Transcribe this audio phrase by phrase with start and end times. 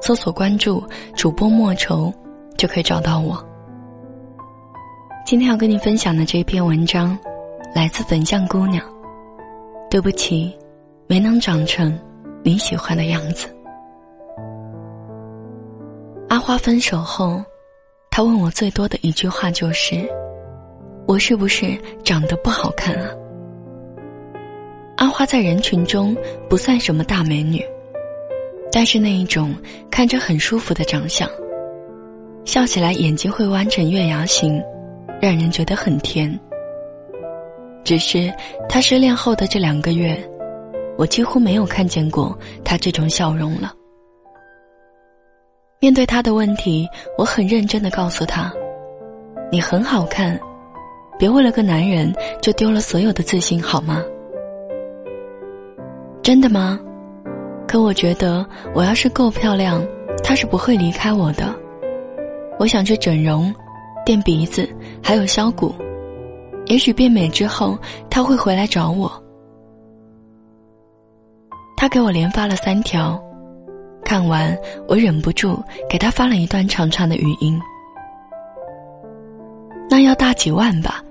[0.00, 0.82] 搜索关注
[1.14, 2.12] 主播莫愁，
[2.56, 3.42] 就可以找到我。
[5.26, 7.18] 今天要跟你分享的这篇文章，
[7.74, 8.82] 来自粉象姑娘。
[9.90, 10.56] 对不起，
[11.06, 11.98] 没能长成
[12.42, 13.48] 你喜欢的样子。
[16.28, 17.42] 阿花分手后，
[18.10, 20.06] 他问我最多的一句话就是
[21.08, 23.10] ：“我是不是长得不好看啊？”
[24.96, 26.14] 阿花在人群中
[26.50, 27.64] 不算什么大美女。
[28.70, 29.54] 但是那一种
[29.90, 31.28] 看着很舒服的长相，
[32.44, 34.62] 笑起来眼睛会弯成月牙形，
[35.20, 36.38] 让人觉得很甜。
[37.84, 38.32] 只是
[38.68, 40.16] 他失恋后的这两个月，
[40.98, 43.72] 我几乎没有看见过他这种笑容了。
[45.80, 48.52] 面对他的问题，我很认真的告诉他
[49.50, 50.38] ：“你很好看，
[51.18, 54.02] 别为了个男人就丢了所有的自信，好吗？”
[56.20, 56.78] 真的吗？
[57.68, 59.86] 可我觉得，我要是够漂亮，
[60.24, 61.54] 他是不会离开我的。
[62.58, 63.54] 我想去整容、
[64.06, 64.66] 垫鼻子，
[65.02, 65.74] 还有削骨。
[66.64, 69.12] 也许变美之后，他会回来找我。
[71.76, 73.22] 他给我连发了三条，
[74.02, 74.56] 看完
[74.88, 77.60] 我忍不住给他发了一段长长的语音。
[79.90, 81.02] 那要大几万吧？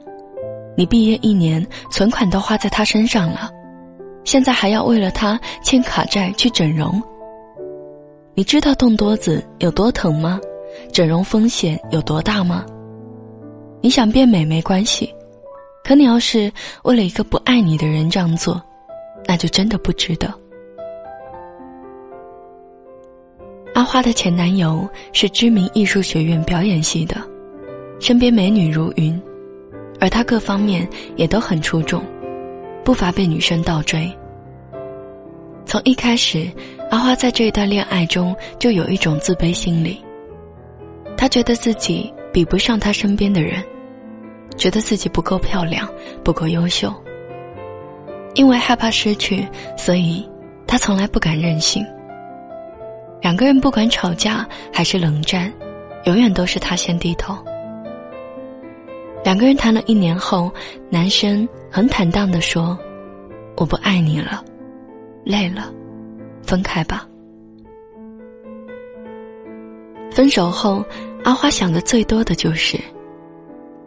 [0.76, 3.52] 你毕业一年，存款都花在他身上了。
[4.28, 7.02] 现在还要为了他欠卡债去整容？
[8.34, 10.38] 你知道动多子有多疼吗？
[10.92, 12.66] 整容风险有多大吗？
[13.80, 15.16] 你想变美没关系，
[15.82, 16.52] 可你要是
[16.84, 18.62] 为了一个不爱你的人这样做，
[19.26, 20.30] 那就真的不值得。
[23.76, 27.16] 阿花的前男友是知名艺术学院表演系的，
[27.98, 29.18] 身边美女如云，
[30.02, 30.86] 而他各方面
[31.16, 32.04] 也都很出众。
[32.88, 34.10] 不乏被女生倒追。
[35.66, 36.50] 从一开始，
[36.90, 40.02] 阿花在这一段恋爱中就有一种自卑心理。
[41.18, 43.62] 她觉得自己比不上他身边的人，
[44.56, 45.86] 觉得自己不够漂亮，
[46.24, 46.90] 不够优秀。
[48.36, 49.46] 因为害怕失去，
[49.76, 50.26] 所以
[50.66, 51.86] 她从来不敢任性。
[53.22, 55.52] 两个人不管吵架还是冷战，
[56.06, 57.38] 永远都是他先低头。
[59.26, 60.50] 两个人谈了一年后，
[60.90, 62.78] 男生很坦荡的说
[63.58, 64.44] ：“我不爱你了，
[65.24, 65.72] 累了，
[66.44, 67.08] 分开吧。”
[70.12, 70.84] 分手后，
[71.24, 72.80] 阿花想的最多的就是，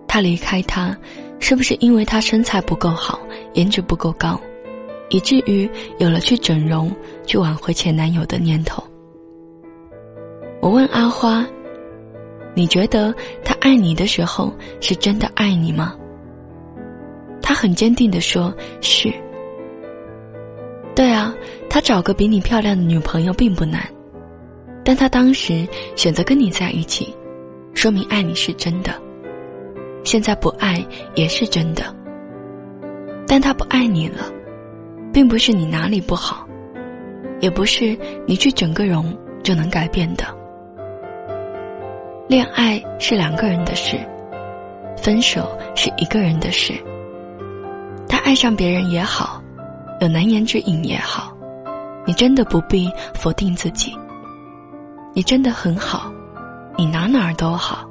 [0.06, 0.96] 他离开他，
[1.38, 3.18] 是不是因为他身材不够好，
[3.54, 4.40] 颜值不够高，
[5.08, 5.68] 以至于
[5.98, 6.94] 有了去整容、
[7.26, 8.82] 去挽回前男友的念头？
[10.60, 11.44] 我问阿花。
[12.52, 13.14] 你觉得
[13.44, 15.94] 他爱你的时候是真的爱你吗？
[17.60, 18.50] 很坚定的说
[18.80, 19.12] ：“是。”
[20.96, 21.34] 对啊，
[21.68, 23.86] 他找个比你漂亮的女朋友并不难，
[24.82, 27.14] 但他当时选择跟你在一起，
[27.74, 28.90] 说明爱你是真的。
[30.04, 30.82] 现在不爱
[31.14, 31.94] 也是真的，
[33.26, 34.32] 但他不爱你了，
[35.12, 36.48] 并不是你哪里不好，
[37.40, 37.94] 也不是
[38.26, 40.24] 你去整个容就能改变的。
[42.26, 43.98] 恋爱是两个人的事，
[44.96, 46.72] 分手是一个人的事。
[48.30, 49.42] 爱上别人也好，
[50.00, 51.36] 有难言之隐也好，
[52.06, 53.92] 你真的不必否定自己。
[55.12, 56.12] 你真的很好，
[56.78, 57.84] 你哪哪儿都好。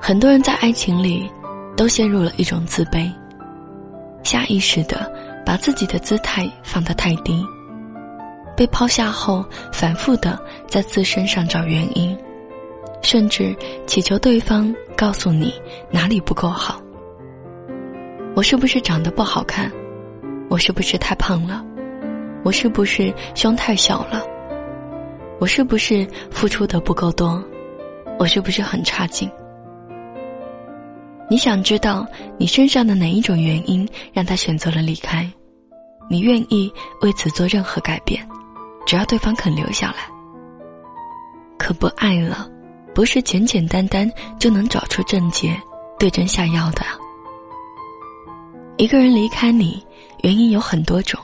[0.00, 1.30] 很多人在爱情里
[1.76, 3.12] 都陷入了一种自卑，
[4.22, 5.12] 下意识的
[5.44, 7.44] 把自己的姿态放得太低。
[8.56, 12.16] 被抛下后，反复的在自身上找原因，
[13.02, 13.54] 甚至
[13.86, 15.52] 祈求对方告诉你
[15.90, 16.80] 哪里不够好。
[18.34, 19.70] 我是不是长得不好看？
[20.48, 21.64] 我是不是太胖了？
[22.44, 24.24] 我是不是胸太小了？
[25.38, 27.42] 我是不是付出的不够多？
[28.18, 29.30] 我是不是很差劲？
[31.28, 32.06] 你想知道
[32.38, 35.30] 你身上的哪一种原因让他选择了离开？
[36.08, 36.72] 你愿意
[37.02, 38.26] 为此做任何改变？
[38.86, 40.08] 只要对方肯留下来，
[41.58, 42.48] 可不爱了，
[42.96, 45.54] 不是简简单单就能找出症结、
[45.98, 46.80] 对症下药的。
[48.78, 49.84] 一个人离开你，
[50.22, 51.20] 原因有很多种。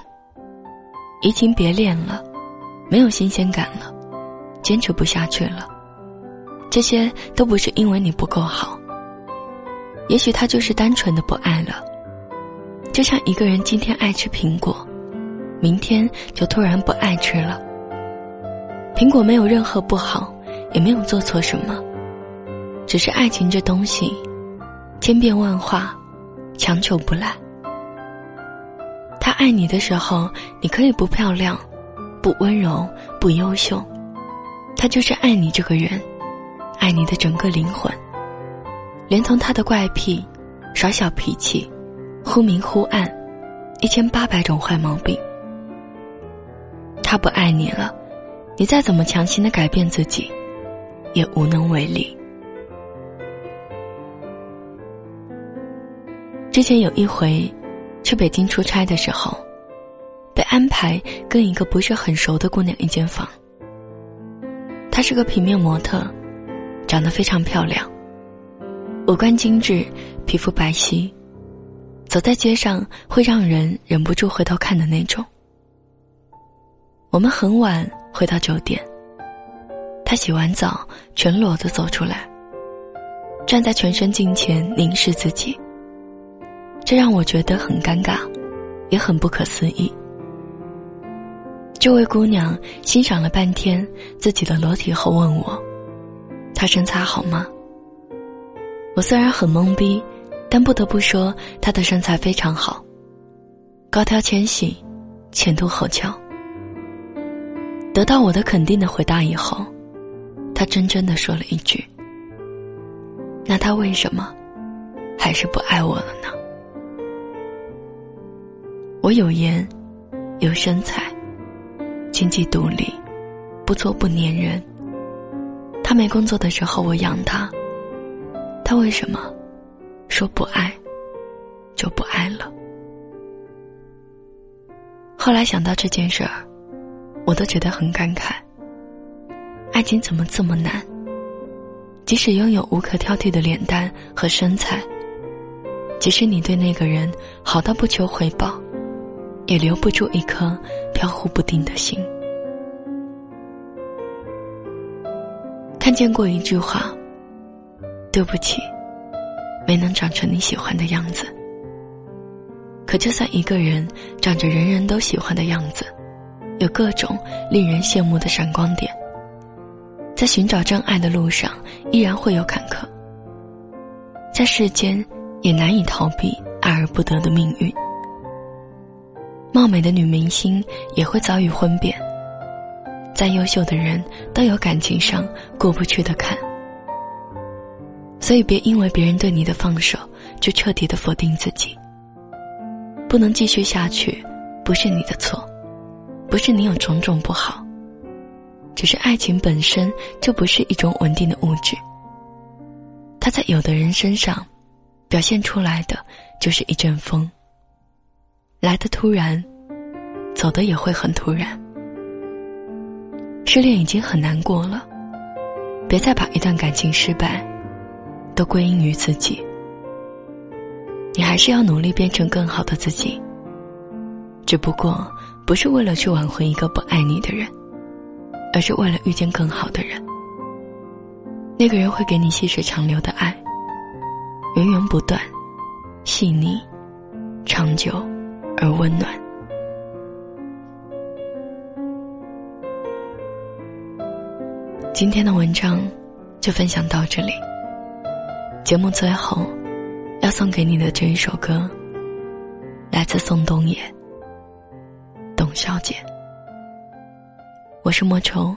[1.23, 2.23] 移情别恋了，
[2.91, 3.91] 没有新鲜感了，
[4.61, 5.67] 坚持不下去了。
[6.71, 8.79] 这些都不是因为你不够好，
[10.11, 11.83] 也许他就是单纯的不爱了。
[12.93, 14.87] 就像一个人今天爱吃苹果，
[15.59, 17.59] 明天就突然不爱吃了。
[18.95, 20.35] 苹果没有任何不好，
[20.73, 21.79] 也没有做错什么，
[22.87, 24.13] 只是爱情这东西，
[25.01, 25.97] 千变万化，
[26.59, 27.33] 强求不来。
[29.21, 30.29] 他爱你的时候，
[30.61, 31.59] 你可以不漂亮，
[32.23, 32.89] 不温柔，
[33.21, 33.83] 不优秀，
[34.77, 36.01] 他就是爱你这个人。
[36.81, 37.93] 爱你的整个灵魂，
[39.07, 40.27] 连同他的怪癖、
[40.75, 41.71] 耍小脾气、
[42.25, 43.09] 忽明忽暗，
[43.81, 45.17] 一千八百种坏毛病。
[47.01, 47.95] 他不爱你了，
[48.57, 50.29] 你再怎么强行的改变自己，
[51.15, 52.17] 也无能为力。
[56.51, 57.53] 之前有一回，
[58.03, 59.37] 去北京出差的时候，
[60.35, 63.29] 被安排跟一个不是很熟的姑娘一间房。
[64.91, 66.05] 她是个平面模特。
[66.89, 67.91] 长得非常漂亮，
[69.07, 69.83] 五官精致，
[70.27, 71.11] 皮肤白皙，
[72.07, 75.25] 走在街上会让人忍不住回头看的那种。
[77.09, 78.79] 我们很晚回到酒店，
[80.13, 82.29] 他洗完澡全裸的走出来，
[83.47, 85.59] 站在全身镜前凝视自己，
[86.85, 88.19] 这让我觉得很尴尬，
[88.91, 89.91] 也很不可思议。
[91.79, 93.89] 这位姑娘欣赏了半天
[94.19, 95.59] 自己的裸体后问我。
[96.55, 97.47] 她身材好吗？
[98.95, 100.05] 我虽然很懵逼，
[100.51, 102.85] 但不得不说她的身材非常好，
[103.89, 104.77] 高挑纤细，
[105.31, 106.15] 前凸后翘。
[107.95, 109.65] 得到我的肯定的回答以后，
[110.63, 111.85] 他真真的说了一句
[113.45, 114.33] ：“那他为什么
[115.19, 116.29] 还是不爱我了呢？”
[119.03, 119.69] 我有颜，
[120.39, 121.03] 有身材，
[122.13, 122.95] 经济独立，
[123.67, 124.63] 不作不粘人。
[125.83, 127.51] 他没工作的时候，我养他。
[128.65, 129.35] 他为什么
[130.07, 130.73] 说不爱
[131.75, 132.53] 就不爱了？
[135.19, 136.47] 后来想到这件事儿，
[137.27, 138.37] 我都觉得很感慨。
[139.73, 140.83] 爱情怎么这么难？
[142.05, 144.83] 即使拥有无可挑剔的脸蛋和身材，
[145.99, 147.11] 即使你对那个人
[147.43, 148.61] 好到不求回报，
[149.47, 150.57] 也留不住一颗
[150.93, 151.99] 飘忽不定的心。
[155.81, 156.93] 看见过一句话
[158.13, 158.61] ：“对不起，
[159.67, 161.27] 没能长成你喜欢的样子。”
[162.87, 163.89] 可就算一个人
[164.21, 165.87] 长着人人都喜欢的样子，
[166.59, 167.19] 有各种
[167.51, 168.93] 令人羡慕的闪光点，
[170.15, 171.51] 在寻找真爱的路上
[171.91, 172.87] 依然会有坎坷，
[174.33, 175.05] 在世间
[175.41, 177.73] 也难以逃避爱而不得的命运。
[179.53, 180.65] 貌美的女明星
[180.95, 181.95] 也会遭遇婚变。
[183.15, 185.29] 再优秀的人都有感情上
[185.59, 186.37] 过不去的坎，
[188.19, 189.99] 所以别因为别人对你的放手，
[190.41, 191.77] 就彻底的否定自己。
[193.09, 194.25] 不能继续下去，
[194.65, 195.47] 不是你的错，
[196.31, 197.63] 不是你有种种不好，
[198.75, 201.77] 只是爱情本身就不是一种稳定的物质。
[203.21, 204.45] 它在有的人身上，
[205.09, 205.97] 表现出来的
[206.41, 207.31] 就是一阵风，
[208.61, 209.43] 来的突然，
[210.35, 211.61] 走的也会很突然。
[213.45, 214.87] 失恋已经很难过了，
[215.89, 217.47] 别再把一段感情失败
[218.35, 219.45] 都归因于自己。
[221.15, 223.21] 你还是要努力变成更好的自己。
[224.47, 225.07] 只不过
[225.47, 227.47] 不是为了去挽回一个不爱你的人，
[228.53, 230.03] 而是为了遇见更好的人。
[231.59, 233.37] 那个人会给你细水长流的爱，
[234.57, 235.21] 源源不断，
[236.05, 236.61] 细腻，
[237.45, 237.93] 长久
[238.59, 239.09] 而温暖。
[244.93, 245.81] 今天的文章
[246.41, 247.33] 就分享到这里。
[248.65, 249.47] 节目最后
[250.21, 251.69] 要送给你的这一首歌，
[252.91, 253.77] 来自宋冬野，
[255.37, 255.95] 《董小姐》。
[257.85, 258.57] 我是莫愁，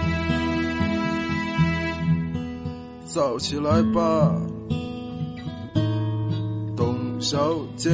[3.13, 4.33] 燥起来吧，
[6.77, 7.89] 董小姐。